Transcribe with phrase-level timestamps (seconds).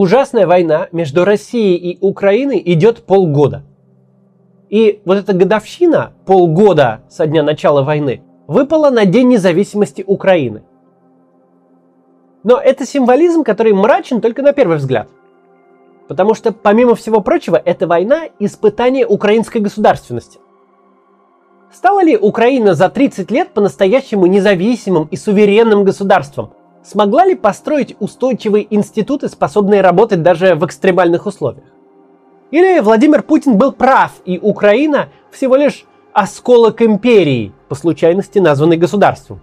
[0.00, 3.64] ужасная война между Россией и Украиной идет полгода.
[4.70, 10.62] И вот эта годовщина, полгода со дня начала войны, выпала на День независимости Украины.
[12.44, 15.08] Но это символизм, который мрачен только на первый взгляд.
[16.08, 20.40] Потому что, помимо всего прочего, эта война– испытание украинской государственности.
[21.70, 26.52] Стала ли Украина за 30 лет по-настоящему независимым и суверенным государством?
[26.82, 31.66] Смогла ли построить устойчивые институты, способные работать даже в экстремальных условиях?
[32.50, 39.40] Или Владимир Путин был прав, и Украина всего лишь осколок империи, по случайности названной государством?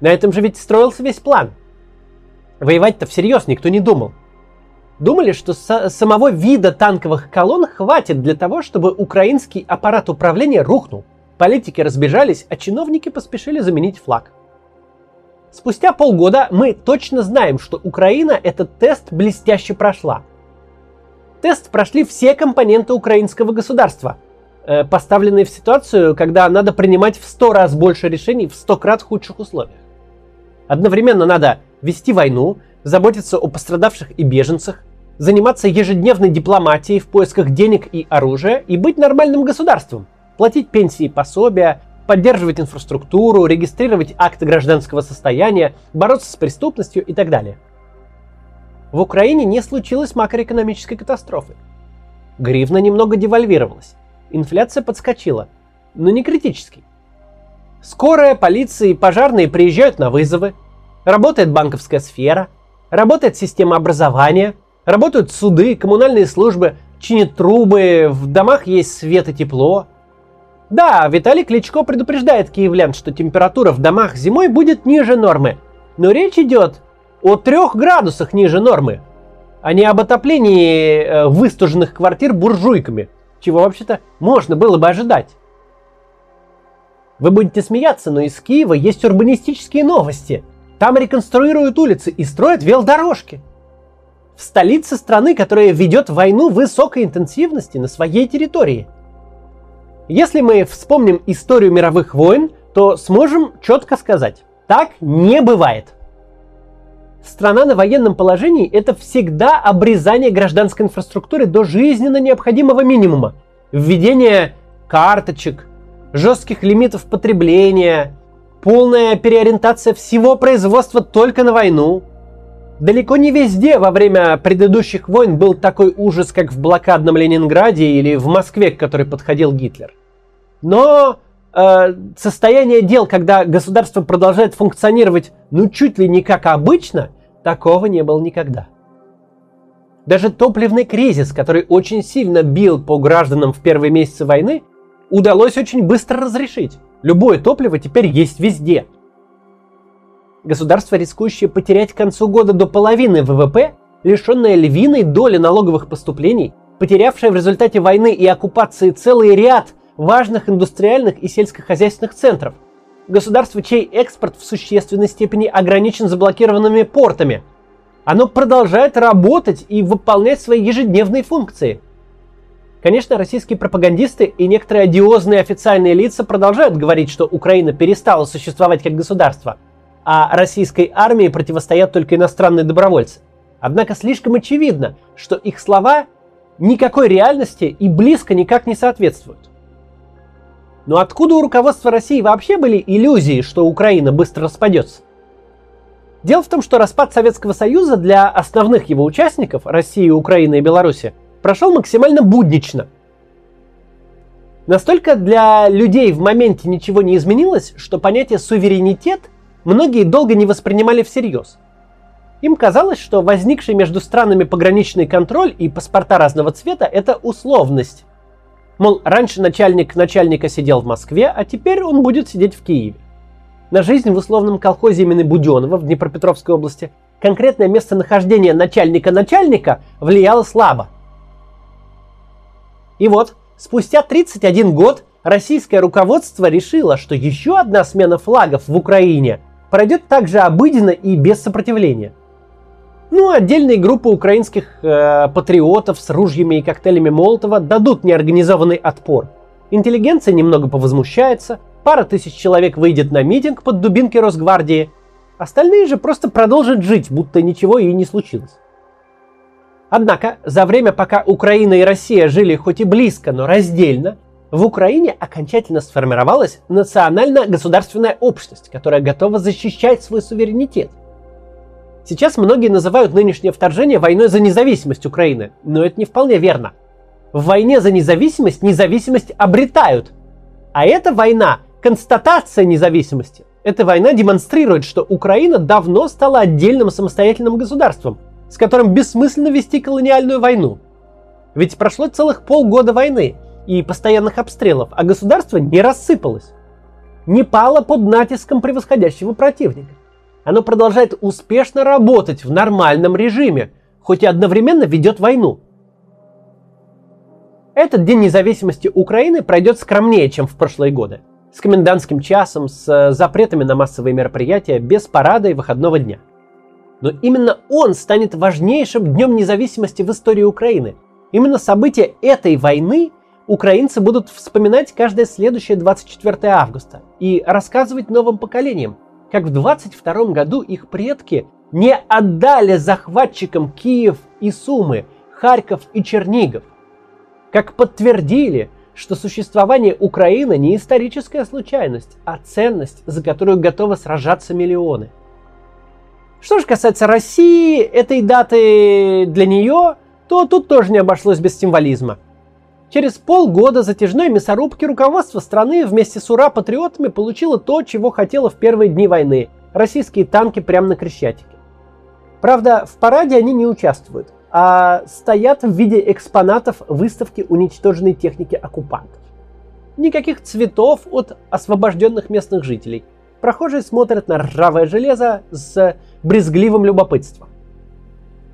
[0.00, 1.50] На этом же ведь строился весь план.
[2.60, 4.12] Воевать-то всерьез никто не думал.
[5.00, 11.04] Думали, что с- самого вида танковых колонн хватит для того, чтобы украинский аппарат управления рухнул.
[11.36, 14.32] Политики разбежались, а чиновники поспешили заменить флаг.
[15.58, 20.22] Спустя полгода мы точно знаем, что Украина этот тест блестяще прошла.
[21.42, 24.18] Тест прошли все компоненты украинского государства,
[24.66, 29.02] э, поставленные в ситуацию, когда надо принимать в 100 раз больше решений в 100 крат
[29.02, 29.80] худших условиях.
[30.68, 34.84] Одновременно надо вести войну, заботиться о пострадавших и беженцах,
[35.18, 40.06] заниматься ежедневной дипломатией в поисках денег и оружия и быть нормальным государством,
[40.36, 47.28] платить пенсии и пособия, поддерживать инфраструктуру, регистрировать акты гражданского состояния, бороться с преступностью и так
[47.28, 47.58] далее.
[48.92, 51.54] В Украине не случилось макроэкономической катастрофы.
[52.38, 53.94] Гривна немного девальвировалась,
[54.30, 55.48] инфляция подскочила,
[55.94, 56.82] но не критически.
[57.82, 60.54] Скорая, полиция и пожарные приезжают на вызовы,
[61.04, 62.48] работает банковская сфера,
[62.88, 64.54] работает система образования,
[64.86, 69.88] работают суды, коммунальные службы, чинят трубы, в домах есть свет и тепло.
[70.70, 75.58] Да, Виталий Кличко предупреждает киевлян, что температура в домах зимой будет ниже нормы.
[75.96, 76.82] Но речь идет
[77.22, 79.00] о трех градусах ниже нормы,
[79.62, 83.08] а не об отоплении э, выстуженных квартир буржуйками,
[83.40, 85.30] чего вообще-то можно было бы ожидать.
[87.18, 90.44] Вы будете смеяться, но из Киева есть урбанистические новости.
[90.78, 93.40] Там реконструируют улицы и строят велодорожки.
[94.36, 98.86] В столице страны, которая ведет войну высокой интенсивности на своей территории.
[100.08, 105.94] Если мы вспомним историю мировых войн, то сможем четко сказать, так не бывает.
[107.22, 113.34] Страна на военном положении– это всегда обрезание гражданской инфраструктуры до жизненно необходимого минимума.
[113.70, 114.54] Введение
[114.86, 115.66] карточек,
[116.14, 118.14] жестких лимитов потребления,
[118.62, 122.02] полная переориентация всего производства только на войну.
[122.80, 128.14] Далеко не везде во время предыдущих войн был такой ужас, как в блокадном Ленинграде или
[128.14, 129.92] в Москве, к которой подходил Гитлер.
[130.62, 131.18] Но
[131.52, 137.10] э, состояние дел, когда государство продолжает функционировать ну чуть ли не как обычно,
[137.42, 138.68] такого не было никогда.
[140.06, 144.62] Даже топливный кризис, который очень сильно бил по гражданам в первые месяцы войны,
[145.10, 146.78] удалось очень быстро разрешить.
[147.02, 148.86] Любое топливо теперь есть везде.
[150.44, 157.30] Государство, рискующее потерять к концу года до половины ВВП, лишенное львиной доли налоговых поступлений, потерявшее
[157.30, 162.54] в результате войны и оккупации целый ряд важных индустриальных и сельскохозяйственных центров.
[163.06, 167.42] Государство, чей экспорт в существенной степени ограничен заблокированными портами.
[168.06, 171.82] Оно продолжает работать и выполнять свои ежедневные функции–
[172.82, 178.94] Конечно, российские пропагандисты и некоторые одиозные официальные лица продолжают говорить, что Украина перестала существовать как
[178.94, 179.58] государство,
[180.04, 183.20] а российской армии противостоят только иностранные добровольцы.
[183.58, 186.06] Однако слишком очевидно, что их слова
[186.58, 189.47] никакой реальности и близко никак не соответствуют.
[190.88, 195.02] Но откуда у руководства России вообще были иллюзии, что Украина быстро распадется?
[196.22, 201.12] Дело в том, что распад Советского Союза для основных его участников, России, Украины и Беларуси,
[201.42, 202.88] прошел максимально буднично.
[204.66, 209.20] Настолько для людей в моменте ничего не изменилось, что понятие суверенитет
[209.64, 211.58] многие долго не воспринимали всерьез.
[212.40, 218.06] Им казалось, что возникший между странами пограничный контроль и паспорта разного цвета– это условность.
[218.78, 222.96] Мол, раньше начальник начальника сидел в Москве, а теперь он будет сидеть в Киеве.
[223.70, 226.90] На жизнь в условном колхозе имени Буденова в Днепропетровской области
[227.20, 230.88] конкретное местонахождение начальника начальника влияло слабо–
[232.98, 239.40] и вот, спустя 31 год российское руководство решило, что еще одна смена флагов в Украине
[239.70, 242.12] пройдет также обыденно и без сопротивления.
[243.10, 249.28] Ну, отдельные группы украинских э, патриотов с ружьями и коктейлями Молотова дадут неорганизованный отпор.
[249.70, 254.90] Интеллигенция немного повозмущается, пара тысяч человек выйдет на митинг под дубинки Росгвардии.
[255.38, 258.56] Остальные же просто продолжат жить, будто ничего и не случилось.
[259.90, 264.18] Однако, за время, пока Украина и Россия жили хоть и близко, но раздельно,
[264.50, 270.90] в Украине окончательно сформировалась национально-государственная общность, которая готова защищать свой суверенитет.
[272.08, 276.72] Сейчас многие называют нынешнее вторжение войной за независимость Украины, но это не вполне верно.
[277.34, 280.12] В войне за независимость независимость обретают.
[280.72, 283.44] А эта война– констатация независимости.
[283.62, 288.16] Эта война демонстрирует, что Украина давно стала отдельным самостоятельным государством,
[288.48, 290.78] с которым бессмысленно вести колониальную войну.
[291.54, 296.54] Ведь прошло целых полгода войны и постоянных обстрелов, а государство не рассыпалось.
[297.26, 299.90] Не пало под натиском превосходящего противника.
[300.48, 305.60] Оно продолжает успешно работать в нормальном режиме, хоть и одновременно ведет войну.
[307.74, 311.20] Этот День независимости Украины пройдет скромнее, чем в прошлые годы.
[311.52, 316.18] С комендантским часом, с запретами на массовые мероприятия, без парада и выходного дня–
[317.00, 320.96] но именно он станет важнейшим днем независимости в истории Украины.
[321.30, 323.12] Именно события этой войны
[323.46, 328.96] украинцы будут вспоминать каждое следующее 24 августа и рассказывать новым поколениям,
[329.30, 336.64] как в 22 году их предки не отдали захватчикам Киев и Сумы, Харьков и Чернигов,
[337.52, 345.10] как подтвердили, что существование Украины не историческая случайность, а ценность, за которую готовы сражаться миллионы.
[346.40, 349.96] Что же касается России, этой даты для нее,
[350.28, 352.18] то тут тоже не обошлось без символизма.
[352.90, 358.90] Через полгода затяжной мясорубки руководство страны вместе с ура-патриотами получило то, чего хотело в первые
[358.90, 361.44] дни войны– российские танки прямо на Крещатике.
[362.40, 369.20] Правда, в параде они не участвуют, а стоят в виде экспонатов выставки уничтоженной техники оккупантов.
[369.96, 373.04] Никаких цветов от освобожденных местных жителей–
[373.40, 377.47] Прохожие смотрят на ржавое железо с брезгливым любопытством.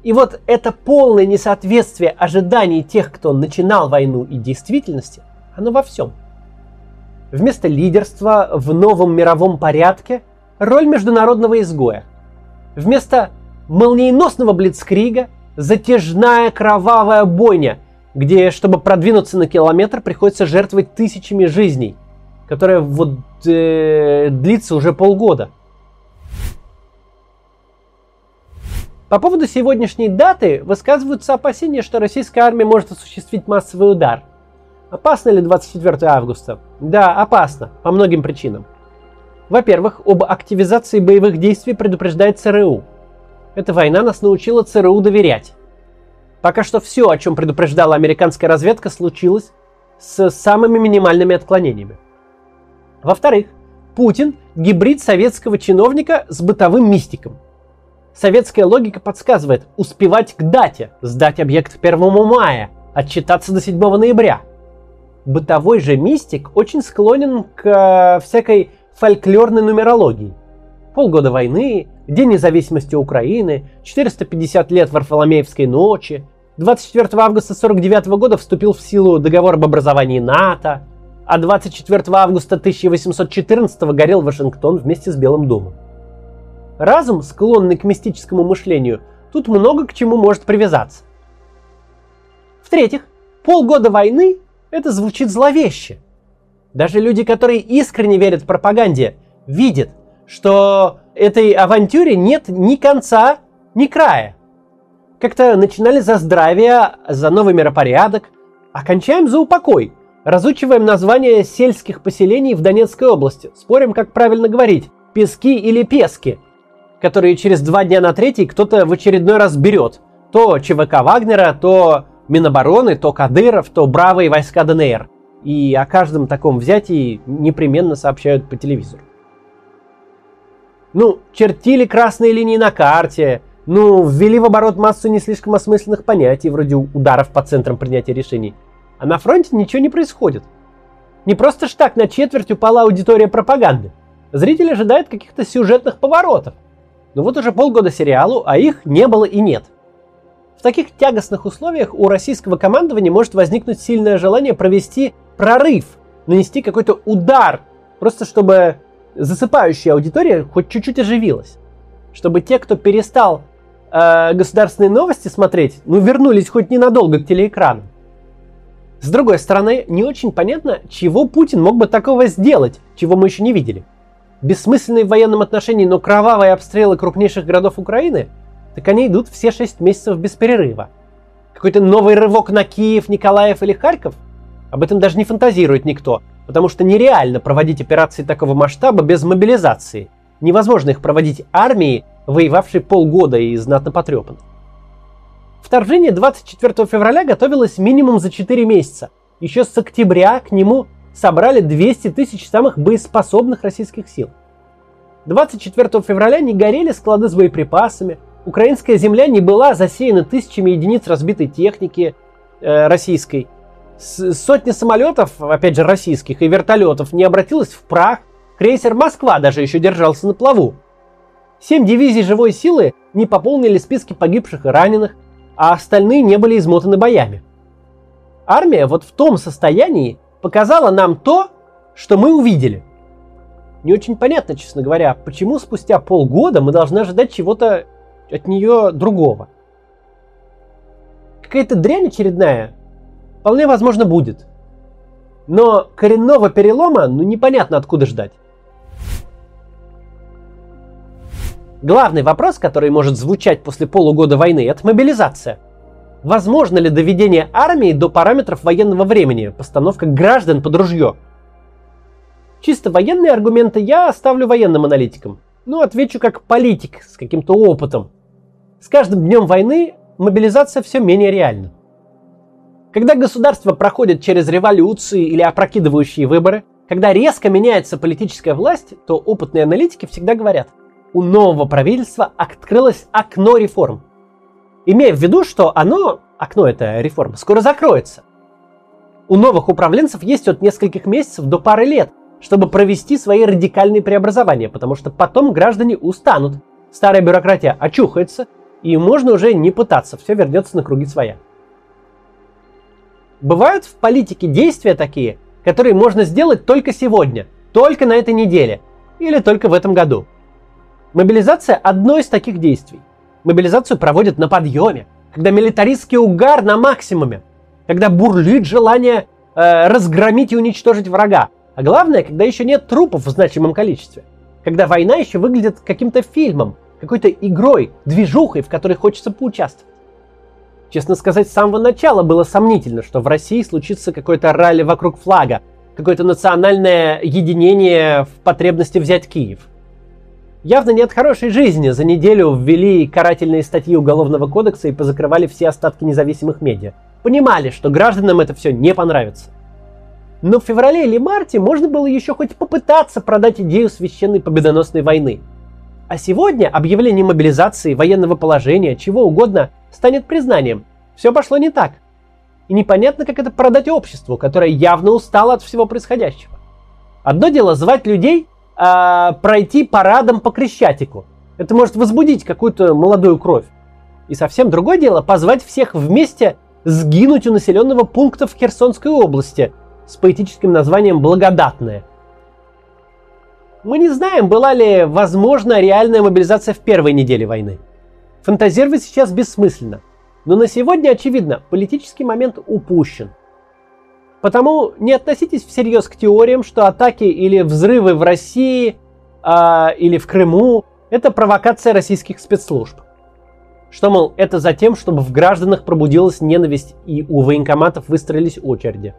[0.04, 5.22] И вот это полное несоответствие ожиданий тех, кто начинал войну и действительности,
[5.56, 6.12] оно во всем.
[7.32, 10.22] Вместо лидерства в новом мировом порядке
[10.60, 12.04] роль международного изгоя.
[12.76, 13.30] Вместо
[13.66, 17.78] молниеносного блицкрига затяжная кровавая бойня,
[18.14, 21.96] где, чтобы продвинуться на километр, приходится жертвовать тысячами жизней–
[22.46, 25.50] которая вот э, длится уже полгода.
[29.08, 34.22] По поводу сегодняшней даты высказываются опасения, что российская армия может осуществить массовый удар.
[34.90, 36.58] Опасно ли 24 августа?
[36.80, 38.64] Да, опасно, по многим причинам.
[39.50, 42.82] Во-первых, об активизации боевых действий предупреждает ЦРУ.
[43.54, 45.52] Эта война нас научила ЦРУ доверять.
[46.40, 49.52] Пока что все, о чем предупреждала американская разведка, случилось
[49.98, 51.98] с самыми минимальными отклонениями.
[53.02, 53.46] Во-вторых,
[53.94, 57.36] Путин– гибрид советского чиновника с бытовым мистиком.
[58.14, 64.42] Советская логика подсказывает успевать к дате, сдать объект 1 мая, отчитаться до 7 ноября.
[65.24, 70.34] Бытовой же мистик очень склонен к э, всякой фольклорной нумерологии.
[70.94, 76.24] Полгода войны, День независимости Украины, 450 лет Варфоломеевской ночи,
[76.58, 80.82] 24 августа 1949 года вступил в силу договор об образовании НАТО–
[81.26, 85.74] а 24 августа 1814 горел Вашингтон вместе с Белым домом.
[86.78, 91.04] Разум, склонный к мистическому мышлению, тут много к чему может привязаться.
[92.62, 93.06] В-третьих,
[93.44, 94.38] полгода войны–
[94.70, 95.98] это звучит зловеще.
[96.72, 99.16] Даже люди, которые искренне верят в пропаганде,
[99.46, 99.90] видят,
[100.26, 103.38] что этой авантюре нет ни конца,
[103.74, 104.36] ни края.
[105.20, 108.30] Как-то начинали за здравие, за новый миропорядок,
[108.72, 108.82] а
[109.26, 109.92] за упокой–
[110.24, 113.50] Разучиваем названия сельских поселений в Донецкой области.
[113.54, 114.90] Спорим, как правильно говорить.
[115.12, 116.38] Пески или пески.
[117.04, 120.00] Которые через два дня на третий кто-то в очередной раз берет.
[120.32, 125.10] То ЧВК Вагнера, то Минобороны, то Кадыров, то бравые войска ДНР.
[125.42, 129.02] И о каждом таком взятии непременно сообщают по телевизору.
[130.94, 136.48] Ну, чертили красные линии на карте, ну, ввели в оборот массу не слишком осмысленных понятий,
[136.48, 138.54] вроде ударов по центрам принятия решений–
[138.98, 140.44] а на фронте ничего не происходит.
[141.26, 143.92] Не просто ж так на четверть упала аудитория пропаганды.
[144.32, 146.54] Зритель ожидает каких-то сюжетных поворотов.
[147.14, 149.64] Но вот уже полгода сериалу, а их не было и нет.
[150.58, 155.84] В таких тягостных условиях у российского командования может возникнуть сильное желание провести прорыв,
[156.26, 157.60] нанести какой-то удар,
[158.00, 158.76] просто чтобы
[159.14, 161.58] засыпающая аудитория хоть чуть-чуть оживилась.
[162.12, 163.42] Чтобы те, кто перестал
[163.92, 167.82] э, государственные новости смотреть, ну вернулись хоть ненадолго к телеэкрану.
[169.00, 173.42] С другой стороны, не очень понятно, чего Путин мог бы такого сделать, чего мы еще
[173.42, 173.84] не видели.
[174.44, 178.28] Бессмысленные в военном отношении, но кровавые обстрелы крупнейших городов Украины,
[178.74, 180.90] так они идут все 6 месяцев без перерыва.
[181.54, 184.14] Какой-то новый рывок на Киев, Николаев или Харьков?
[184.70, 190.10] Об этом даже не фантазирует никто, потому что нереально проводить операции такого масштаба без мобилизации.
[190.42, 194.40] Невозможно их проводить армией, воевавшей полгода и знатно потрепанной.
[195.62, 199.08] Вторжение 24 февраля готовилось минимум за 4 месяца.
[199.40, 204.30] Еще с октября к нему собрали 200 тысяч самых боеспособных российских сил.
[205.26, 211.46] 24 февраля не горели склады с боеприпасами, украинская земля не была засеяна тысячами единиц разбитой
[211.46, 212.14] техники
[212.60, 213.48] э, российской,
[213.98, 218.18] сотни самолетов, опять же российских, и вертолетов не обратилась в прах,
[218.58, 220.74] крейсер «Москва» даже еще держался на плаву.
[221.60, 225.14] Семь дивизий живой силы не пополнили списки погибших и раненых,
[225.56, 227.42] а остальные не были измотаны боями.
[228.46, 231.48] Армия вот в том состоянии показала нам то,
[231.94, 232.82] что мы увидели.
[233.82, 237.86] Не очень понятно, честно говоря, почему спустя полгода мы должны ожидать чего-то
[238.30, 239.48] от нее другого.
[241.40, 242.74] Какая-то дрянь очередная
[243.40, 244.46] вполне возможно будет.
[245.46, 248.32] Но коренного перелома, ну непонятно откуда ждать.
[251.80, 255.58] Главный вопрос, который может звучать после полугода войны, это мобилизация.
[256.24, 261.16] Возможно ли доведение армии до параметров военного времени, постановка граждан под ружье?
[262.62, 265.38] Чисто военные аргументы я оставлю военным аналитикам.
[265.66, 268.10] Ну, отвечу как политик с каким-то опытом.
[268.80, 271.72] С каждым днем войны мобилизация все менее реальна.
[272.92, 279.64] Когда государство проходит через революции или опрокидывающие выборы, когда резко меняется политическая власть, то опытные
[279.64, 280.68] аналитики всегда говорят–
[281.14, 284.02] у нового правительства открылось окно реформ.
[284.86, 288.22] Имея в виду, что оно, окно это реформа, скоро закроется.
[289.28, 292.10] У новых управленцев есть от нескольких месяцев до пары лет,
[292.40, 296.56] чтобы провести свои радикальные преобразования, потому что потом граждане устанут,
[296.92, 298.46] старая бюрократия очухается,
[298.82, 301.38] и можно уже не пытаться, все вернется на круги своя.
[303.40, 308.82] Бывают в политике действия такие, которые можно сделать только сегодня, только на этой неделе
[309.18, 310.26] или только в этом году–
[311.14, 313.00] Мобилизация– одно из таких действий.
[313.44, 317.42] Мобилизацию проводят на подъеме, когда милитаристский угар на максимуме,
[317.86, 321.50] когда бурлит желание э, разгромить и уничтожить врага.
[321.74, 324.24] А главное, когда еще нет трупов в значимом количестве.
[324.64, 329.92] Когда война еще выглядит каким-то фильмом, какой-то игрой, движухой, в которой хочется поучаствовать.
[330.88, 335.60] Честно сказать, с самого начала было сомнительно, что в России случится какое-то ралли вокруг флага,
[335.96, 339.68] какое-то национальное единение в потребности взять Киев–
[340.64, 341.90] Явно нет хорошей жизни.
[341.90, 346.94] За неделю ввели карательные статьи Уголовного кодекса и позакрывали все остатки независимых медиа.
[347.22, 349.50] Понимали, что гражданам это все не понравится.
[350.40, 355.40] Но в феврале или марте можно было еще хоть попытаться продать идею священной победоносной войны.
[356.08, 360.86] А сегодня объявление мобилизации, военного положения, чего угодно, станет признанием.
[361.14, 361.92] Все пошло не так.
[362.68, 366.54] И непонятно, как это продать обществу, которое явно устало от всего происходящего.
[367.22, 371.26] Одно дело звать людей э, пройти парадом по Крещатику.
[371.56, 373.66] Это может возбудить какую-то молодую кровь.
[374.28, 379.72] И совсем другое дело позвать всех вместе сгинуть у населенного пункта в Херсонской области
[380.06, 382.04] с поэтическим названием «Благодатное».
[383.84, 387.78] Мы не знаем, была ли возможна реальная мобилизация в первой неделе войны.
[388.42, 390.00] Фантазировать сейчас бессмысленно.
[390.46, 393.30] Но на сегодня, очевидно, политический момент упущен–
[394.44, 398.96] Потому не относитесь всерьез к теориям, что атаки или взрывы в России
[399.42, 402.98] э, или в Крыму– это провокация российских спецслужб.
[403.90, 409.14] Что, мол, это за тем, чтобы в гражданах пробудилась ненависть и у военкоматов выстроились очереди.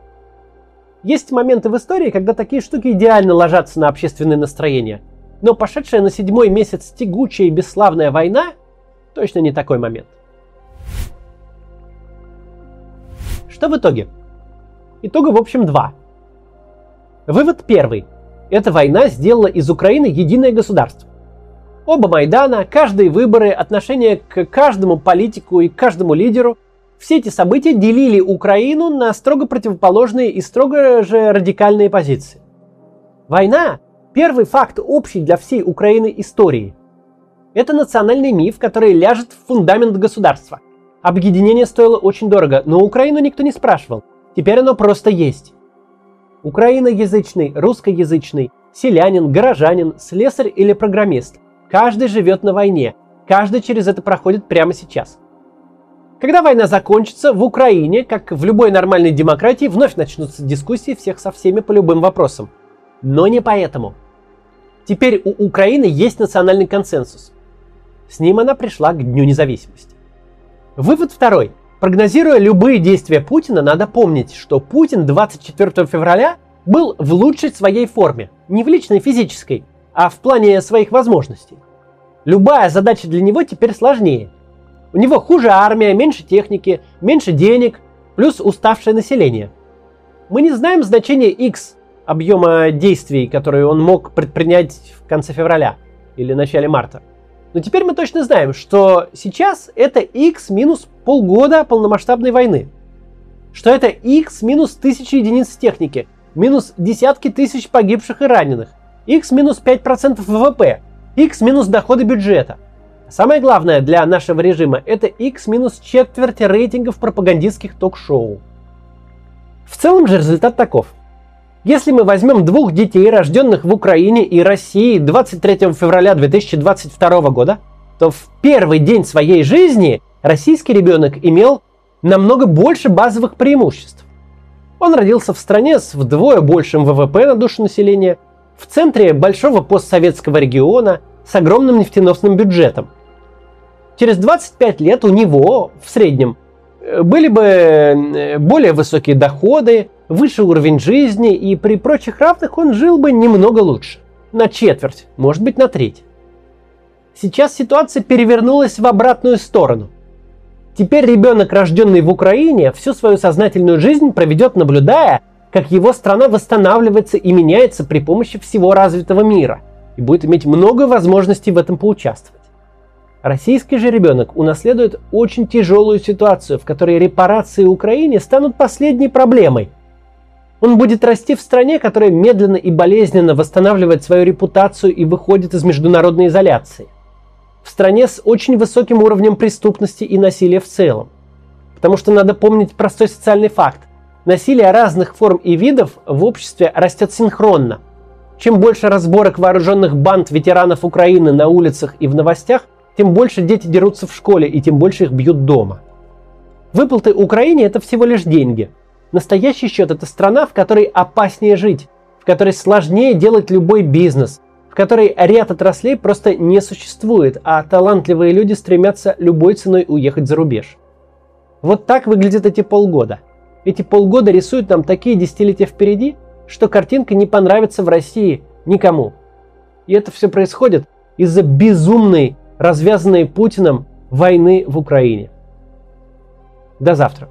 [1.01, 5.01] Есть моменты в истории, когда такие штуки идеально ложатся на общественное настроение.
[5.41, 8.53] Но пошедшая на седьмой месяц тягучая и бесславная война
[9.15, 10.05] точно не такой момент.
[13.49, 14.07] Что в итоге?
[15.05, 15.93] Итога, в общем, два.
[17.27, 18.05] Вывод первый.
[18.49, 21.07] Эта война сделала из Украины единое государство.
[21.85, 26.57] Оба Майдана, каждые выборы, отношение к каждому политику и каждому лидеру–
[26.97, 32.41] все эти события делили Украину на строго противоположные и строго же радикальные позиции.
[33.27, 33.79] Война–
[34.13, 36.73] первый факт общий для всей Украины истории.
[37.53, 40.61] Это национальный миф, который ляжет в фундамент государства.
[41.03, 44.03] Объединение стоило очень дорого, но Украину никто не спрашивал–
[44.35, 45.53] Теперь оно просто есть.
[46.43, 51.39] Украиноязычный, русскоязычный, селянин, горожанин, слесарь или программист.
[51.71, 52.95] Каждый живет на войне.
[53.27, 55.17] Каждый через это проходит прямо сейчас.
[56.21, 61.31] Когда война закончится, в Украине, как в любой нормальной демократии, вновь начнутся дискуссии всех со
[61.31, 62.49] всеми по любым вопросам.
[63.01, 63.95] Но не поэтому.
[64.85, 67.33] Теперь у Украины есть национальный консенсус.
[68.07, 69.95] С ним она пришла к Дню независимости.
[70.75, 71.51] Вывод второй.
[71.85, 78.31] Прогнозируя любые действия Путина, надо помнить, что Путин 24 февраля был в лучшей своей форме.
[78.47, 79.63] Не в личной физической,
[79.93, 81.59] а в плане своих возможностей.
[82.25, 84.31] Любая задача для него теперь сложнее.
[84.93, 87.79] У него хуже армия, меньше техники, меньше денег,
[88.15, 89.51] плюс уставшее население.
[90.29, 91.75] Мы не знаем значение X
[92.07, 95.75] объема действий, которые он мог предпринять в конце февраля
[96.17, 97.03] или начале марта.
[97.53, 102.67] Но теперь мы точно знаем, что сейчас это X минус полгода полномасштабной войны.
[103.53, 108.69] Что это X минус тысячи единиц техники, минус десятки тысяч погибших и раненых,
[109.05, 110.81] X минус 5% ВВП,
[111.15, 112.57] X минус доходы бюджета.
[113.07, 118.41] Самое главное для нашего режима это X минус четверть рейтингов пропагандистских ток-шоу.
[119.65, 120.87] В целом же результат таков.
[121.63, 127.59] Если мы возьмем двух детей, рожденных в Украине и России 23 февраля 2022 года,
[127.97, 131.61] то в первый день своей жизни российский ребенок имел
[132.01, 134.05] намного больше базовых преимуществ.
[134.79, 138.17] Он родился в стране с вдвое большим ВВП на душу населения,
[138.57, 142.89] в центре большого постсоветского региона с огромным нефтеносным бюджетом.
[143.97, 146.37] Через 25 лет у него в среднем
[146.81, 152.73] э, были бы э, более высокие доходы, выше уровень жизни, и при прочих равных он
[152.73, 153.99] жил бы немного лучше.
[154.31, 156.03] На четверть, может быть на треть.
[157.13, 159.89] Сейчас ситуация перевернулась в обратную сторону.
[160.77, 167.17] Теперь ребенок, рожденный в Украине, всю свою сознательную жизнь проведет, наблюдая, как его страна восстанавливается
[167.17, 169.61] и меняется при помощи всего развитого мира,
[169.95, 172.41] и будет иметь много возможностей в этом поучаствовать.
[173.21, 179.69] Российский же ребенок унаследует очень тяжелую ситуацию, в которой репарации Украине станут последней проблемой–
[180.61, 185.63] он будет расти в стране, которая медленно и болезненно восстанавливает свою репутацию и выходит из
[185.63, 186.87] международной изоляции.
[187.65, 191.09] В стране с очень высоким уровнем преступности и насилия в целом.
[191.75, 193.81] Потому что надо помнить простой социальный факт.
[194.23, 197.81] Насилие разных форм и видов в обществе растет синхронно.
[198.37, 203.67] Чем больше разборок вооруженных банд ветеранов Украины на улицах и в новостях, тем больше дети
[203.67, 205.81] дерутся в школе и тем больше их бьют дома.
[206.71, 208.69] Выплаты Украине это всего лишь деньги–
[209.15, 211.87] Настоящий счет– это страна, в которой опаснее жить,
[212.19, 214.41] в которой сложнее делать любой бизнес,
[214.75, 220.35] в которой ряд отраслей просто не существует, а талантливые люди стремятся любой ценой уехать за
[220.35, 220.75] рубеж.
[221.61, 223.21] Вот так выглядят эти полгода.
[223.63, 229.13] Эти полгода рисуют нам такие десятилетия впереди, что картинка не понравится в России никому.
[229.87, 230.83] И это все происходит
[231.15, 235.31] из-за безумной, развязанной Путиным войны в Украине.
[236.81, 237.29] До завтра.